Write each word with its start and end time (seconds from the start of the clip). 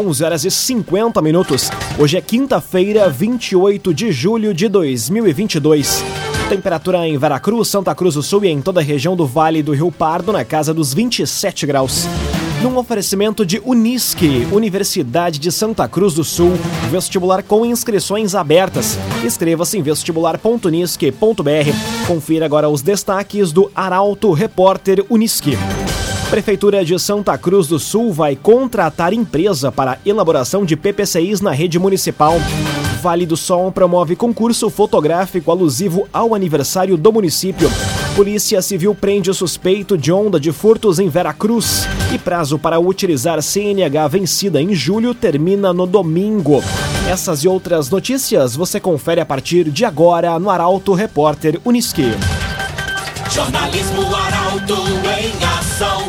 11 0.00 0.22
horas 0.22 0.44
e 0.44 0.50
50 0.52 1.20
minutos. 1.20 1.72
Hoje 1.98 2.16
é 2.16 2.20
quinta-feira, 2.20 3.08
28 3.08 3.92
de 3.92 4.12
julho 4.12 4.54
de 4.54 4.68
2022. 4.68 6.04
Temperatura 6.48 7.08
em 7.08 7.18
Veracruz, 7.18 7.66
Santa 7.66 7.92
Cruz 7.96 8.14
do 8.14 8.22
Sul 8.22 8.44
e 8.44 8.48
em 8.48 8.62
toda 8.62 8.78
a 8.78 8.82
região 8.84 9.16
do 9.16 9.26
Vale 9.26 9.60
do 9.60 9.74
Rio 9.74 9.90
Pardo 9.90 10.32
na 10.32 10.44
casa 10.44 10.72
dos 10.72 10.94
27 10.94 11.66
graus. 11.66 12.06
Num 12.62 12.76
oferecimento 12.76 13.44
de 13.44 13.60
Unisque, 13.64 14.46
Universidade 14.52 15.40
de 15.40 15.50
Santa 15.50 15.88
Cruz 15.88 16.14
do 16.14 16.22
Sul, 16.22 16.52
vestibular 16.92 17.42
com 17.42 17.66
inscrições 17.66 18.36
abertas. 18.36 18.96
Inscreva-se 19.24 19.78
em 19.78 19.82
vestibular.unisque.br. 19.82 22.06
Confira 22.06 22.46
agora 22.46 22.68
os 22.68 22.82
destaques 22.82 23.50
do 23.50 23.68
Arauto 23.74 24.30
Repórter 24.30 25.04
Unisque. 25.10 25.58
Prefeitura 26.30 26.84
de 26.84 26.98
Santa 26.98 27.38
Cruz 27.38 27.66
do 27.68 27.78
Sul 27.78 28.12
vai 28.12 28.36
contratar 28.36 29.14
empresa 29.14 29.72
para 29.72 29.98
elaboração 30.04 30.62
de 30.62 30.76
PPCIs 30.76 31.40
na 31.40 31.52
rede 31.52 31.78
municipal. 31.78 32.34
Vale 33.00 33.24
do 33.24 33.34
Sol 33.34 33.72
promove 33.72 34.14
concurso 34.14 34.68
fotográfico 34.68 35.50
alusivo 35.50 36.06
ao 36.12 36.34
aniversário 36.34 36.98
do 36.98 37.10
município. 37.10 37.70
Polícia 38.14 38.60
Civil 38.60 38.94
prende 38.94 39.30
o 39.30 39.34
suspeito 39.34 39.96
de 39.96 40.12
onda 40.12 40.38
de 40.38 40.52
furtos 40.52 40.98
em 40.98 41.08
Veracruz. 41.08 41.88
E 42.12 42.18
prazo 42.18 42.58
para 42.58 42.78
utilizar 42.78 43.40
CNH 43.42 44.08
vencida 44.08 44.60
em 44.60 44.74
julho 44.74 45.14
termina 45.14 45.72
no 45.72 45.86
domingo. 45.86 46.62
Essas 47.08 47.42
e 47.42 47.48
outras 47.48 47.88
notícias 47.88 48.54
você 48.54 48.78
confere 48.78 49.22
a 49.22 49.26
partir 49.26 49.70
de 49.70 49.86
agora 49.86 50.38
no 50.38 50.50
Arauto 50.50 50.92
Repórter 50.92 51.58
Uniski. 51.64 52.12
Jornalismo 53.30 54.02
Arauto 54.14 54.74
em 55.20 55.32
ação. 55.58 56.08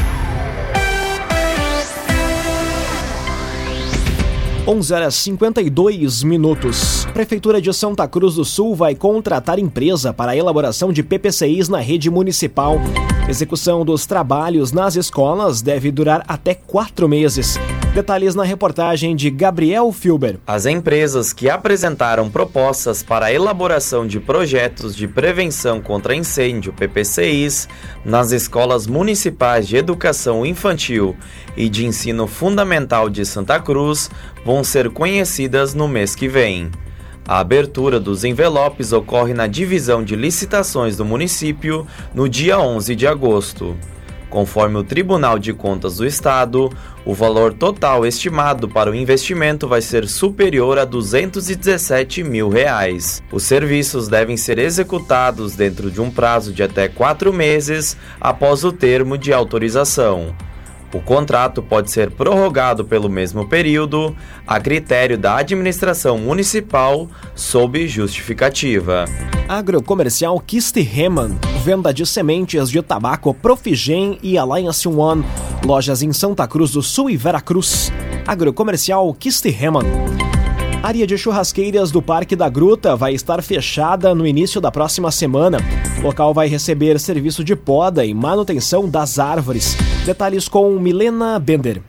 11 4.71 4.93
horas 4.93 5.15
52 5.15 6.23
minutos. 6.23 7.05
Prefeitura 7.13 7.61
de 7.61 7.73
Santa 7.73 8.07
Cruz 8.07 8.35
do 8.35 8.45
Sul 8.45 8.73
vai 8.73 8.95
contratar 8.95 9.59
empresa 9.59 10.13
para 10.13 10.31
a 10.31 10.37
elaboração 10.37 10.93
de 10.93 11.03
PPCIs 11.03 11.67
na 11.67 11.79
rede 11.79 12.09
municipal. 12.09 12.77
Execução 13.27 13.83
dos 13.83 14.05
trabalhos 14.05 14.71
nas 14.71 14.95
escolas 14.95 15.61
deve 15.61 15.91
durar 15.91 16.23
até 16.25 16.53
quatro 16.55 17.09
meses. 17.09 17.59
Detalhes 17.93 18.35
na 18.35 18.45
reportagem 18.45 19.17
de 19.17 19.29
Gabriel 19.29 19.91
Filber. 19.91 20.39
As 20.47 20.65
empresas 20.65 21.33
que 21.33 21.49
apresentaram 21.49 22.29
propostas 22.29 23.03
para 23.03 23.25
a 23.25 23.33
elaboração 23.33 24.07
de 24.07 24.17
projetos 24.17 24.95
de 24.95 25.09
prevenção 25.09 25.81
contra 25.81 26.15
incêndio 26.15 26.71
PPCIs 26.71 27.67
nas 28.05 28.31
escolas 28.31 28.87
municipais 28.87 29.67
de 29.67 29.75
educação 29.75 30.45
infantil 30.45 31.17
e 31.57 31.67
de 31.67 31.85
ensino 31.85 32.27
fundamental 32.27 33.09
de 33.09 33.25
Santa 33.25 33.59
Cruz 33.59 34.09
vão 34.45 34.63
ser 34.63 34.89
conhecidas 34.89 35.73
no 35.73 35.85
mês 35.85 36.15
que 36.15 36.29
vem. 36.29 36.71
A 37.27 37.39
abertura 37.39 37.99
dos 37.99 38.23
envelopes 38.23 38.93
ocorre 38.93 39.33
na 39.33 39.47
divisão 39.47 40.01
de 40.01 40.15
licitações 40.15 40.95
do 40.95 41.03
município 41.03 41.85
no 42.15 42.29
dia 42.29 42.57
11 42.57 42.95
de 42.95 43.05
agosto. 43.05 43.75
Conforme 44.31 44.77
o 44.77 44.83
Tribunal 44.83 45.37
de 45.37 45.51
Contas 45.51 45.97
do 45.97 46.05
Estado, 46.05 46.71
o 47.03 47.13
valor 47.13 47.53
total 47.53 48.05
estimado 48.05 48.67
para 48.67 48.89
o 48.89 48.95
investimento 48.95 49.67
vai 49.67 49.81
ser 49.81 50.07
superior 50.07 50.79
a 50.79 50.85
217 50.85 52.23
mil 52.23 52.47
reais. 52.47 53.21
Os 53.29 53.43
serviços 53.43 54.07
devem 54.07 54.37
ser 54.37 54.57
executados 54.57 55.53
dentro 55.53 55.91
de 55.91 55.99
um 55.99 56.09
prazo 56.09 56.53
de 56.53 56.63
até 56.63 56.87
quatro 56.87 57.33
meses 57.33 57.97
após 58.21 58.63
o 58.63 58.71
termo 58.71 59.17
de 59.17 59.33
autorização. 59.33 60.33
O 60.93 60.99
contrato 60.99 61.61
pode 61.61 61.89
ser 61.89 62.11
prorrogado 62.11 62.83
pelo 62.83 63.09
mesmo 63.09 63.47
período, 63.47 64.15
a 64.45 64.59
critério 64.59 65.17
da 65.17 65.37
administração 65.37 66.17
municipal, 66.17 67.07
sob 67.33 67.87
justificativa. 67.87 69.05
Agrocomercial 69.47 70.37
Kistihemann, 70.39 71.37
venda 71.63 71.93
de 71.93 72.05
sementes 72.05 72.69
de 72.69 72.81
tabaco 72.81 73.33
Profigen 73.33 74.17
e 74.21 74.37
Alliance 74.37 74.87
One, 74.87 75.23
lojas 75.65 76.01
em 76.01 76.11
Santa 76.11 76.45
Cruz 76.45 76.71
do 76.71 76.81
Sul 76.81 77.09
e 77.09 77.15
Veracruz. 77.15 77.91
Agrocomercial 78.27 79.13
Kistihemann. 79.13 79.85
Área 80.83 81.05
de 81.05 81.17
churrasqueiras 81.17 81.91
do 81.91 82.01
Parque 82.01 82.35
da 82.35 82.49
Gruta 82.49 82.95
vai 82.95 83.13
estar 83.13 83.41
fechada 83.43 84.15
no 84.15 84.25
início 84.25 84.59
da 84.59 84.71
próxima 84.71 85.11
semana. 85.11 85.59
O 85.99 86.01
local 86.01 86.33
vai 86.33 86.47
receber 86.47 86.99
serviço 86.99 87.43
de 87.43 87.55
poda 87.55 88.03
e 88.03 88.13
manutenção 88.13 88.89
das 88.89 89.19
árvores. 89.19 89.77
Detalhes 90.05 90.47
com 90.47 90.67
Milena 90.79 91.37
Bender. 91.37 91.79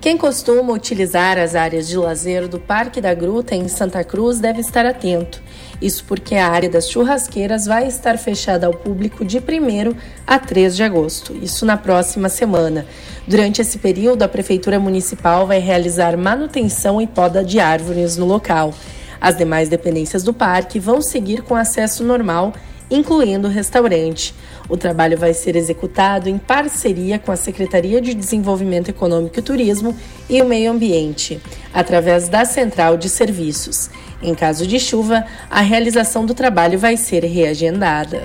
Quem 0.00 0.16
costuma 0.16 0.72
utilizar 0.72 1.38
as 1.38 1.54
áreas 1.54 1.86
de 1.86 1.98
lazer 1.98 2.48
do 2.48 2.58
Parque 2.58 2.98
da 2.98 3.12
Gruta 3.12 3.54
em 3.54 3.68
Santa 3.68 4.02
Cruz 4.02 4.40
deve 4.40 4.60
estar 4.60 4.86
atento. 4.86 5.40
Isso 5.80 6.02
porque 6.08 6.34
a 6.34 6.48
área 6.48 6.70
das 6.70 6.90
churrasqueiras 6.90 7.66
vai 7.66 7.86
estar 7.86 8.16
fechada 8.16 8.66
ao 8.66 8.72
público 8.72 9.22
de 9.22 9.36
1 9.36 9.94
a 10.26 10.38
3 10.38 10.74
de 10.74 10.82
agosto, 10.82 11.36
isso 11.42 11.66
na 11.66 11.76
próxima 11.76 12.30
semana. 12.30 12.86
Durante 13.28 13.60
esse 13.60 13.78
período, 13.78 14.22
a 14.22 14.28
Prefeitura 14.28 14.80
Municipal 14.80 15.46
vai 15.46 15.58
realizar 15.58 16.16
manutenção 16.16 17.02
e 17.02 17.06
poda 17.06 17.44
de 17.44 17.60
árvores 17.60 18.16
no 18.16 18.24
local. 18.24 18.72
As 19.20 19.36
demais 19.36 19.68
dependências 19.68 20.24
do 20.24 20.32
parque 20.32 20.80
vão 20.80 21.02
seguir 21.02 21.42
com 21.42 21.54
acesso 21.54 22.02
normal 22.02 22.54
incluindo 22.94 23.48
o 23.48 23.50
restaurante. 23.50 24.34
O 24.68 24.76
trabalho 24.76 25.18
vai 25.18 25.34
ser 25.34 25.56
executado 25.56 26.28
em 26.28 26.38
parceria 26.38 27.18
com 27.18 27.32
a 27.32 27.36
Secretaria 27.36 28.00
de 28.00 28.14
Desenvolvimento 28.14 28.88
Econômico 28.88 29.38
e 29.38 29.42
Turismo 29.42 29.96
e 30.28 30.40
o 30.40 30.46
Meio 30.46 30.70
Ambiente, 30.70 31.40
através 31.72 32.28
da 32.28 32.44
Central 32.44 32.96
de 32.96 33.08
Serviços. 33.08 33.90
Em 34.22 34.34
caso 34.34 34.66
de 34.66 34.78
chuva, 34.78 35.24
a 35.50 35.60
realização 35.60 36.24
do 36.24 36.34
trabalho 36.34 36.78
vai 36.78 36.96
ser 36.96 37.24
reagendada. 37.24 38.22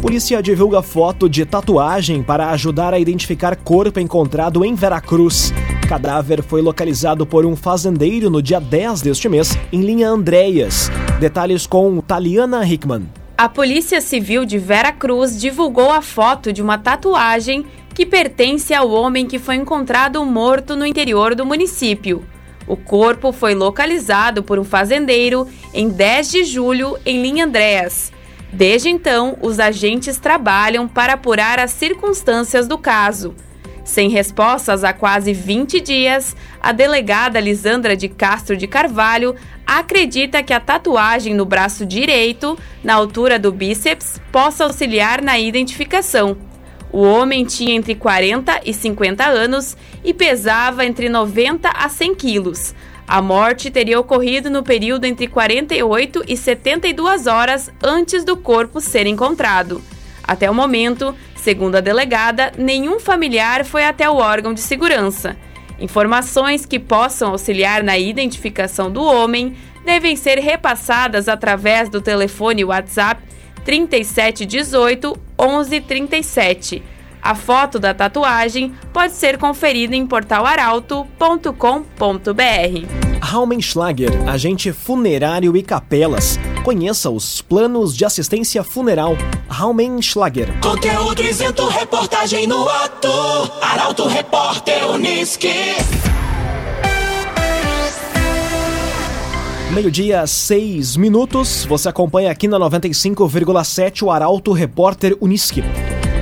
Polícia 0.00 0.42
divulga 0.42 0.80
foto 0.80 1.28
de 1.28 1.44
tatuagem 1.44 2.22
para 2.22 2.50
ajudar 2.50 2.94
a 2.94 2.98
identificar 2.98 3.54
corpo 3.54 4.00
encontrado 4.00 4.64
em 4.64 4.74
Veracruz. 4.74 5.52
Cadáver 5.90 6.40
foi 6.40 6.62
localizado 6.62 7.26
por 7.26 7.44
um 7.44 7.56
fazendeiro 7.56 8.30
no 8.30 8.40
dia 8.40 8.60
10 8.60 9.02
deste 9.02 9.28
mês, 9.28 9.58
em 9.72 9.80
linha 9.80 10.08
Andréas. 10.08 10.88
Detalhes 11.18 11.66
com 11.66 12.00
Taliana 12.00 12.64
Hickman. 12.64 13.08
A 13.36 13.48
Polícia 13.48 14.00
Civil 14.00 14.44
de 14.44 14.56
Vera 14.56 14.92
Cruz 14.92 15.36
divulgou 15.36 15.90
a 15.90 16.00
foto 16.00 16.52
de 16.52 16.62
uma 16.62 16.78
tatuagem 16.78 17.66
que 17.92 18.06
pertence 18.06 18.72
ao 18.72 18.88
homem 18.88 19.26
que 19.26 19.40
foi 19.40 19.56
encontrado 19.56 20.24
morto 20.24 20.76
no 20.76 20.86
interior 20.86 21.34
do 21.34 21.44
município. 21.44 22.24
O 22.68 22.76
corpo 22.76 23.32
foi 23.32 23.56
localizado 23.56 24.44
por 24.44 24.60
um 24.60 24.64
fazendeiro 24.64 25.48
em 25.74 25.88
10 25.88 26.30
de 26.30 26.44
julho 26.44 26.96
em 27.04 27.20
Linha 27.20 27.46
Andréas. 27.46 28.12
Desde 28.52 28.88
então, 28.88 29.36
os 29.42 29.58
agentes 29.58 30.18
trabalham 30.18 30.86
para 30.86 31.14
apurar 31.14 31.58
as 31.58 31.72
circunstâncias 31.72 32.68
do 32.68 32.78
caso. 32.78 33.34
Sem 33.84 34.08
respostas 34.10 34.84
há 34.84 34.92
quase 34.92 35.32
20 35.32 35.80
dias, 35.80 36.36
a 36.60 36.72
delegada 36.72 37.40
Lisandra 37.40 37.96
de 37.96 38.08
Castro 38.08 38.56
de 38.56 38.66
Carvalho 38.66 39.34
acredita 39.66 40.42
que 40.42 40.52
a 40.52 40.60
tatuagem 40.60 41.34
no 41.34 41.44
braço 41.44 41.86
direito, 41.86 42.58
na 42.84 42.94
altura 42.94 43.38
do 43.38 43.50
bíceps, 43.50 44.20
possa 44.30 44.64
auxiliar 44.64 45.22
na 45.22 45.38
identificação. 45.38 46.36
O 46.92 47.02
homem 47.02 47.44
tinha 47.44 47.74
entre 47.74 47.94
40 47.94 48.62
e 48.64 48.74
50 48.74 49.24
anos 49.24 49.76
e 50.04 50.12
pesava 50.12 50.84
entre 50.84 51.08
90 51.08 51.68
a 51.68 51.88
100 51.88 52.14
quilos. 52.16 52.74
A 53.06 53.22
morte 53.22 53.70
teria 53.70 53.98
ocorrido 53.98 54.50
no 54.50 54.62
período 54.62 55.04
entre 55.04 55.26
48 55.26 56.24
e 56.28 56.36
72 56.36 57.26
horas 57.26 57.70
antes 57.82 58.24
do 58.24 58.36
corpo 58.36 58.80
ser 58.80 59.06
encontrado. 59.06 59.82
Até 60.22 60.48
o 60.48 60.54
momento, 60.54 61.14
segundo 61.40 61.76
a 61.76 61.80
delegada, 61.80 62.52
nenhum 62.56 63.00
familiar 63.00 63.64
foi 63.64 63.84
até 63.84 64.08
o 64.08 64.16
órgão 64.16 64.54
de 64.54 64.60
segurança. 64.60 65.36
Informações 65.78 66.66
que 66.66 66.78
possam 66.78 67.30
auxiliar 67.30 67.82
na 67.82 67.98
identificação 67.98 68.90
do 68.90 69.02
homem 69.02 69.56
devem 69.84 70.14
ser 70.14 70.38
repassadas 70.38 71.28
através 71.28 71.88
do 71.88 72.00
telefone 72.00 72.64
WhatsApp 72.64 73.22
3718 73.64 75.16
1137 75.38 76.82
a 77.22 77.34
foto 77.34 77.78
da 77.78 77.92
tatuagem 77.92 78.72
pode 78.92 79.12
ser 79.12 79.36
conferida 79.36 79.94
em 79.94 80.06
portalaralto.com.br. 80.06 81.50
Raumenschlager, 83.20 84.28
agente 84.28 84.72
funerário 84.72 85.56
e 85.56 85.62
capelas. 85.62 86.38
Conheça 86.62 87.08
os 87.08 87.40
planos 87.40 87.96
de 87.96 88.04
assistência 88.04 88.62
funeral. 88.62 89.16
Raumenschlager. 89.48 90.60
Conteúdo 90.60 91.22
isento, 91.22 91.66
reportagem 91.66 92.46
no 92.46 92.68
ato. 92.68 93.08
Arauto 93.62 94.06
Repórter 94.06 94.90
Uniski. 94.90 95.48
Meio-dia, 99.72 100.26
seis 100.26 100.96
minutos. 100.96 101.64
Você 101.64 101.88
acompanha 101.88 102.30
aqui 102.30 102.46
na 102.46 102.58
95,7 102.58 104.02
o 104.02 104.10
Arauto 104.10 104.52
Repórter 104.52 105.16
Uniski. 105.18 105.62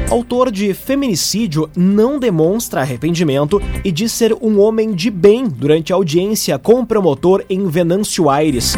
Autor 0.09 0.52
de 0.52 0.73
Feminicídio 0.73 1.68
não 1.76 2.18
demonstra 2.18 2.80
arrependimento 2.80 3.61
e 3.85 3.90
diz 3.90 4.12
ser 4.12 4.33
um 4.40 4.61
homem 4.61 4.92
de 4.92 5.11
bem 5.11 5.49
durante 5.49 5.92
a 5.92 5.97
audiência 5.97 6.59
com 6.59 6.80
o 6.80 6.87
promotor 6.87 7.45
em 7.50 7.66
Venâncio 7.66 8.30
Aires. 8.30 8.75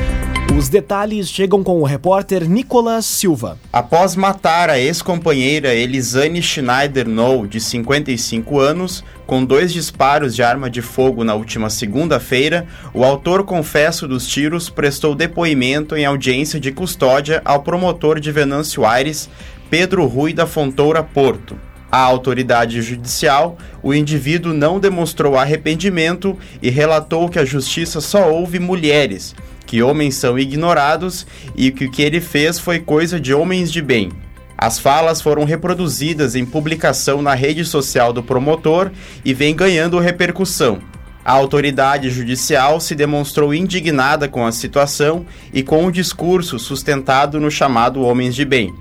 Os 0.56 0.68
detalhes 0.68 1.28
chegam 1.28 1.62
com 1.62 1.80
o 1.80 1.84
repórter 1.84 2.46
Nicolas 2.48 3.06
Silva. 3.06 3.56
Após 3.72 4.16
matar 4.16 4.68
a 4.68 4.78
ex-companheira 4.78 5.74
Elisane 5.74 6.42
Schneider 6.42 7.08
Nou, 7.08 7.46
de 7.46 7.60
55 7.60 8.58
anos, 8.58 9.04
com 9.26 9.44
dois 9.44 9.72
disparos 9.72 10.34
de 10.34 10.42
arma 10.42 10.68
de 10.68 10.82
fogo 10.82 11.22
na 11.22 11.34
última 11.34 11.70
segunda-feira, 11.70 12.66
o 12.92 13.04
autor 13.04 13.44
confesso 13.44 14.08
dos 14.08 14.26
tiros 14.26 14.68
prestou 14.68 15.14
depoimento 15.14 15.96
em 15.96 16.04
audiência 16.04 16.58
de 16.58 16.72
custódia 16.72 17.40
ao 17.44 17.62
promotor 17.62 18.18
de 18.18 18.32
Venâncio 18.32 18.84
Aires, 18.84 19.30
Pedro 19.70 20.04
Rui 20.04 20.34
da 20.34 20.46
Fontoura 20.46 21.02
Porto. 21.02 21.56
A 21.92 21.98
autoridade 21.98 22.82
judicial, 22.82 23.56
o 23.82 23.94
indivíduo 23.94 24.52
não 24.52 24.78
demonstrou 24.78 25.36
arrependimento 25.36 26.36
e 26.60 26.70
relatou 26.70 27.28
que 27.28 27.38
a 27.38 27.44
justiça 27.44 28.00
só 28.00 28.30
ouve 28.30 28.60
mulheres, 28.60 29.34
que 29.70 29.84
homens 29.84 30.16
são 30.16 30.36
ignorados 30.36 31.24
e 31.54 31.70
que 31.70 31.84
o 31.84 31.90
que 31.92 32.02
ele 32.02 32.20
fez 32.20 32.58
foi 32.58 32.80
coisa 32.80 33.20
de 33.20 33.32
homens 33.32 33.70
de 33.70 33.80
bem. 33.80 34.10
As 34.58 34.80
falas 34.80 35.22
foram 35.22 35.44
reproduzidas 35.44 36.34
em 36.34 36.44
publicação 36.44 37.22
na 37.22 37.34
rede 37.34 37.64
social 37.64 38.12
do 38.12 38.20
promotor 38.20 38.90
e 39.24 39.32
vem 39.32 39.54
ganhando 39.54 40.00
repercussão. 40.00 40.80
A 41.24 41.30
autoridade 41.30 42.10
judicial 42.10 42.80
se 42.80 42.96
demonstrou 42.96 43.54
indignada 43.54 44.26
com 44.26 44.44
a 44.44 44.50
situação 44.50 45.24
e 45.54 45.62
com 45.62 45.86
o 45.86 45.92
discurso 45.92 46.58
sustentado 46.58 47.38
no 47.38 47.48
chamado 47.48 48.02
Homens 48.02 48.34
de 48.34 48.44
Bem. 48.44 48.74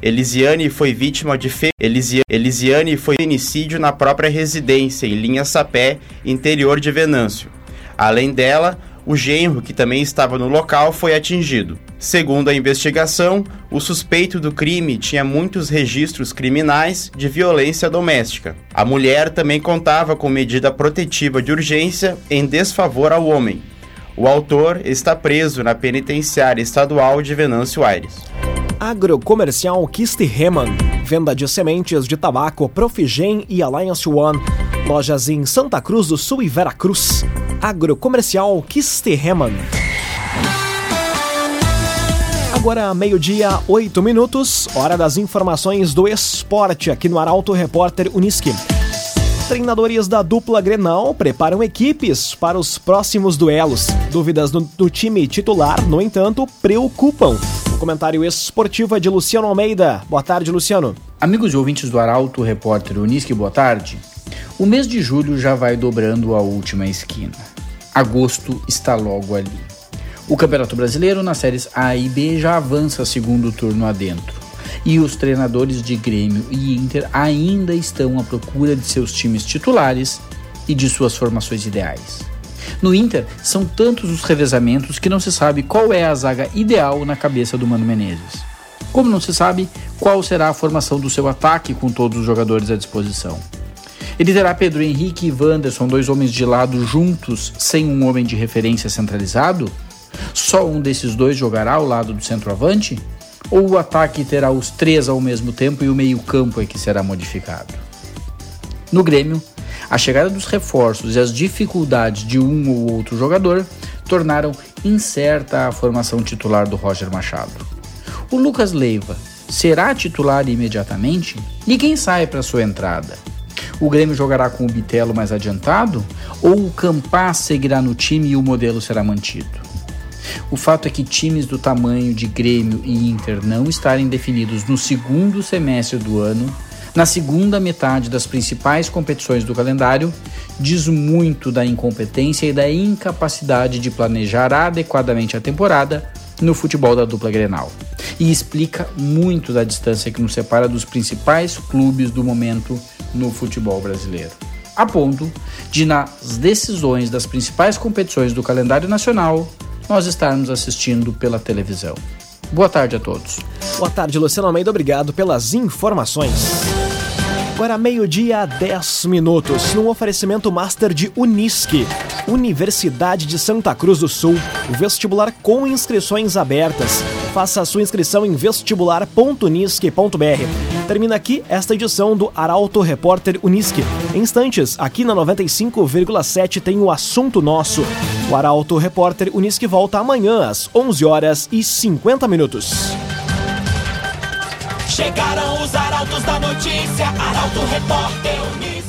Elisiane 0.00 0.70
foi 0.70 0.94
vítima 0.94 1.36
de 1.36 1.50
fe... 1.50 1.68
Elisiane 1.78 2.96
foi 2.96 3.16
feminicídio 3.16 3.78
na 3.78 3.92
própria 3.92 4.30
residência 4.30 5.06
em 5.06 5.14
Linha 5.14 5.44
Sapé, 5.44 5.98
interior 6.24 6.80
de 6.80 6.90
Venâncio. 6.90 7.50
Além 7.98 8.32
dela, 8.32 8.78
o 9.04 9.16
genro, 9.16 9.60
que 9.60 9.72
também 9.72 10.02
estava 10.02 10.38
no 10.38 10.48
local, 10.48 10.92
foi 10.92 11.14
atingido. 11.14 11.78
Segundo 11.98 12.48
a 12.48 12.54
investigação, 12.54 13.44
o 13.70 13.80
suspeito 13.80 14.38
do 14.38 14.52
crime 14.52 14.98
tinha 14.98 15.24
muitos 15.24 15.68
registros 15.68 16.32
criminais 16.32 17.10
de 17.16 17.28
violência 17.28 17.88
doméstica. 17.88 18.56
A 18.72 18.84
mulher 18.84 19.30
também 19.30 19.60
contava 19.60 20.14
com 20.16 20.28
medida 20.28 20.70
protetiva 20.70 21.42
de 21.42 21.52
urgência 21.52 22.16
em 22.30 22.46
desfavor 22.46 23.12
ao 23.12 23.26
homem. 23.26 23.62
O 24.16 24.26
autor 24.26 24.82
está 24.84 25.16
preso 25.16 25.62
na 25.62 25.74
penitenciária 25.74 26.60
estadual 26.60 27.22
de 27.22 27.34
Venâncio 27.34 27.82
Aires. 27.84 28.22
Agrocomercial 28.78 29.86
Kistihemann. 29.86 30.76
Venda 31.04 31.34
de 31.34 31.46
sementes 31.46 32.06
de 32.06 32.16
tabaco 32.16 32.68
Profigen 32.68 33.44
e 33.48 33.62
Alliance 33.62 34.08
One. 34.08 34.40
Lojas 34.86 35.28
em 35.28 35.46
Santa 35.46 35.80
Cruz 35.80 36.08
do 36.08 36.18
Sul 36.18 36.42
e 36.42 36.48
Veracruz. 36.48 37.24
Agrocomercial 37.62 38.60
Kistihemann. 38.68 39.52
Agora, 42.52 42.92
meio-dia, 42.92 43.60
oito 43.68 44.02
minutos, 44.02 44.66
hora 44.74 44.98
das 44.98 45.16
informações 45.16 45.94
do 45.94 46.08
esporte 46.08 46.90
aqui 46.90 47.08
no 47.08 47.20
Arauto 47.20 47.52
Repórter 47.52 48.10
Uniski. 48.12 48.52
Treinadores 49.46 50.08
da 50.08 50.22
dupla 50.22 50.60
Grenal 50.60 51.14
preparam 51.14 51.62
equipes 51.62 52.34
para 52.34 52.58
os 52.58 52.78
próximos 52.78 53.36
duelos. 53.36 53.86
Dúvidas 54.10 54.50
do, 54.50 54.62
do 54.76 54.90
time 54.90 55.24
titular, 55.28 55.80
no 55.86 56.02
entanto, 56.02 56.44
preocupam. 56.60 57.38
O 57.72 57.78
comentário 57.78 58.24
esportivo 58.24 58.96
é 58.96 59.00
de 59.00 59.08
Luciano 59.08 59.46
Almeida. 59.46 60.02
Boa 60.10 60.22
tarde, 60.22 60.50
Luciano. 60.50 60.96
Amigos 61.20 61.52
e 61.52 61.56
ouvintes 61.56 61.90
do 61.90 62.00
Arauto 62.00 62.42
Repórter 62.42 62.98
Uniski, 62.98 63.32
boa 63.32 63.52
tarde. 63.52 63.98
O 64.58 64.66
mês 64.66 64.86
de 64.86 65.00
julho 65.00 65.38
já 65.38 65.54
vai 65.54 65.76
dobrando 65.76 66.34
a 66.34 66.40
última 66.40 66.86
esquina. 66.86 67.51
Agosto 67.94 68.62
está 68.66 68.94
logo 68.94 69.34
ali. 69.34 69.50
O 70.26 70.36
Campeonato 70.36 70.74
Brasileiro 70.74 71.22
nas 71.22 71.38
séries 71.38 71.68
A 71.74 71.94
e 71.94 72.08
B 72.08 72.40
já 72.40 72.56
avança 72.56 73.04
segundo 73.04 73.52
turno 73.52 73.84
adentro. 73.84 74.40
E 74.84 74.98
os 74.98 75.14
treinadores 75.14 75.82
de 75.82 75.94
Grêmio 75.96 76.44
e 76.50 76.74
Inter 76.74 77.08
ainda 77.12 77.74
estão 77.74 78.18
à 78.18 78.22
procura 78.22 78.74
de 78.74 78.84
seus 78.84 79.12
times 79.12 79.44
titulares 79.44 80.20
e 80.66 80.74
de 80.74 80.88
suas 80.88 81.16
formações 81.16 81.66
ideais. 81.66 82.20
No 82.80 82.94
Inter, 82.94 83.26
são 83.42 83.64
tantos 83.66 84.10
os 84.10 84.22
revezamentos 84.22 84.98
que 84.98 85.10
não 85.10 85.20
se 85.20 85.30
sabe 85.30 85.62
qual 85.62 85.92
é 85.92 86.04
a 86.04 86.14
zaga 86.14 86.48
ideal 86.54 87.04
na 87.04 87.14
cabeça 87.14 87.58
do 87.58 87.66
Mano 87.66 87.84
Menezes. 87.84 88.42
Como 88.90 89.10
não 89.10 89.20
se 89.20 89.34
sabe 89.34 89.68
qual 90.00 90.22
será 90.22 90.48
a 90.48 90.54
formação 90.54 90.98
do 90.98 91.10
seu 91.10 91.28
ataque 91.28 91.74
com 91.74 91.90
todos 91.90 92.18
os 92.18 92.26
jogadores 92.26 92.70
à 92.70 92.76
disposição. 92.76 93.38
Ele 94.18 94.32
terá 94.32 94.54
Pedro 94.54 94.82
Henrique 94.82 95.26
e 95.26 95.32
Wanderson, 95.32 95.86
dois 95.86 96.08
homens 96.08 96.32
de 96.32 96.44
lado 96.44 96.84
juntos, 96.86 97.52
sem 97.58 97.86
um 97.86 98.06
homem 98.06 98.24
de 98.24 98.36
referência 98.36 98.90
centralizado? 98.90 99.70
Só 100.34 100.66
um 100.66 100.80
desses 100.80 101.14
dois 101.14 101.36
jogará 101.36 101.74
ao 101.74 101.86
lado 101.86 102.12
do 102.12 102.22
centroavante? 102.22 102.98
Ou 103.50 103.70
o 103.70 103.78
ataque 103.78 104.24
terá 104.24 104.50
os 104.50 104.70
três 104.70 105.08
ao 105.08 105.20
mesmo 105.20 105.52
tempo 105.52 105.84
e 105.84 105.88
o 105.88 105.94
meio-campo 105.94 106.60
é 106.60 106.66
que 106.66 106.78
será 106.78 107.02
modificado? 107.02 107.74
No 108.90 109.02
Grêmio, 109.02 109.42
a 109.90 109.98
chegada 109.98 110.30
dos 110.30 110.46
reforços 110.46 111.16
e 111.16 111.18
as 111.18 111.32
dificuldades 111.32 112.26
de 112.26 112.38
um 112.38 112.70
ou 112.70 112.92
outro 112.92 113.16
jogador 113.16 113.66
tornaram 114.06 114.52
incerta 114.84 115.68
a 115.68 115.72
formação 115.72 116.22
titular 116.22 116.68
do 116.68 116.76
Roger 116.76 117.10
Machado. 117.10 117.52
O 118.30 118.38
Lucas 118.38 118.72
Leiva 118.72 119.16
será 119.48 119.94
titular 119.94 120.48
imediatamente? 120.48 121.36
E 121.66 121.76
quem 121.76 121.96
sai 121.96 122.26
para 122.26 122.42
sua 122.42 122.62
entrada? 122.62 123.18
O 123.80 123.90
Grêmio 123.90 124.14
jogará 124.14 124.48
com 124.50 124.64
o 124.64 124.72
Bitelo 124.72 125.14
mais 125.14 125.32
adiantado? 125.32 126.04
Ou 126.40 126.66
o 126.66 126.70
Campas 126.70 127.38
seguirá 127.38 127.80
no 127.82 127.94
time 127.94 128.28
e 128.28 128.36
o 128.36 128.42
modelo 128.42 128.80
será 128.80 129.02
mantido? 129.02 129.60
O 130.50 130.56
fato 130.56 130.86
é 130.86 130.90
que 130.90 131.02
times 131.02 131.46
do 131.46 131.58
tamanho 131.58 132.14
de 132.14 132.26
Grêmio 132.26 132.80
e 132.84 133.10
Inter 133.10 133.44
não 133.44 133.64
estarem 133.64 134.08
definidos 134.08 134.64
no 134.64 134.76
segundo 134.76 135.42
semestre 135.42 135.98
do 135.98 136.20
ano, 136.20 136.54
na 136.94 137.06
segunda 137.06 137.58
metade 137.58 138.10
das 138.10 138.26
principais 138.26 138.88
competições 138.88 139.44
do 139.44 139.54
calendário, 139.54 140.12
diz 140.60 140.86
muito 140.86 141.50
da 141.50 141.64
incompetência 141.64 142.46
e 142.46 142.52
da 142.52 142.70
incapacidade 142.70 143.78
de 143.78 143.90
planejar 143.90 144.52
adequadamente 144.52 145.36
a 145.36 145.40
temporada 145.40 146.10
no 146.42 146.54
futebol 146.54 146.94
da 146.94 147.04
dupla 147.04 147.30
Grenal. 147.30 147.70
E 148.18 148.30
explica 148.30 148.88
muito 148.96 149.52
da 149.52 149.64
distância 149.64 150.10
que 150.10 150.20
nos 150.20 150.34
separa 150.34 150.68
dos 150.68 150.84
principais 150.84 151.56
clubes 151.56 152.10
do 152.10 152.22
momento 152.22 152.78
no 153.14 153.30
futebol 153.30 153.80
brasileiro. 153.80 154.32
A 154.74 154.84
ponto 154.86 155.30
de, 155.70 155.84
nas 155.84 156.38
decisões 156.38 157.10
das 157.10 157.26
principais 157.26 157.78
competições 157.78 158.32
do 158.32 158.42
calendário 158.42 158.88
nacional, 158.88 159.48
nós 159.88 160.06
estarmos 160.06 160.50
assistindo 160.50 161.12
pela 161.12 161.38
televisão. 161.38 161.94
Boa 162.52 162.68
tarde 162.68 162.96
a 162.96 163.00
todos. 163.00 163.38
Boa 163.78 163.90
tarde, 163.90 164.18
Luciano 164.18 164.48
Almeida. 164.48 164.70
Obrigado 164.70 165.12
pelas 165.12 165.54
informações. 165.54 166.32
Agora, 167.54 167.78
meio-dia, 167.78 168.44
10 168.44 169.04
minutos, 169.06 169.74
num 169.74 169.88
oferecimento 169.88 170.50
master 170.50 170.92
de 170.92 171.12
Unisque, 171.14 171.86
Universidade 172.26 173.26
de 173.26 173.38
Santa 173.38 173.74
Cruz 173.74 173.98
do 173.98 174.08
Sul, 174.08 174.36
vestibular 174.70 175.32
com 175.42 175.66
inscrições 175.66 176.36
abertas. 176.36 177.02
Faça 177.32 177.60
a 177.60 177.64
sua 177.64 177.82
inscrição 177.82 178.26
em 178.26 178.34
vestibular.unisque.br. 178.34 180.86
Termina 180.86 181.14
aqui 181.14 181.42
esta 181.48 181.74
edição 181.74 182.16
do 182.16 182.30
Arauto 182.34 182.80
Repórter 182.80 183.38
Unisque. 183.42 183.82
Em 184.14 184.18
instantes, 184.18 184.76
aqui 184.78 185.04
na 185.04 185.14
95,7 185.14 186.60
tem 186.60 186.78
o 186.78 186.90
assunto 186.90 187.40
nosso. 187.40 187.82
O 188.30 188.36
Arauto 188.36 188.76
Repórter 188.76 189.30
Unisque 189.32 189.66
volta 189.66 189.98
amanhã 189.98 190.48
às 190.48 190.68
11 190.74 191.04
horas 191.04 191.48
e 191.50 191.64
50 191.64 192.28
minutos. 192.28 192.92
Chegaram 194.88 195.62
os 195.62 195.74
arautos 195.74 196.22
da 196.22 196.38
notícia, 196.38 197.08
Arauto 197.08 197.60
Repórter 197.70 198.42
Unisque. 198.54 198.81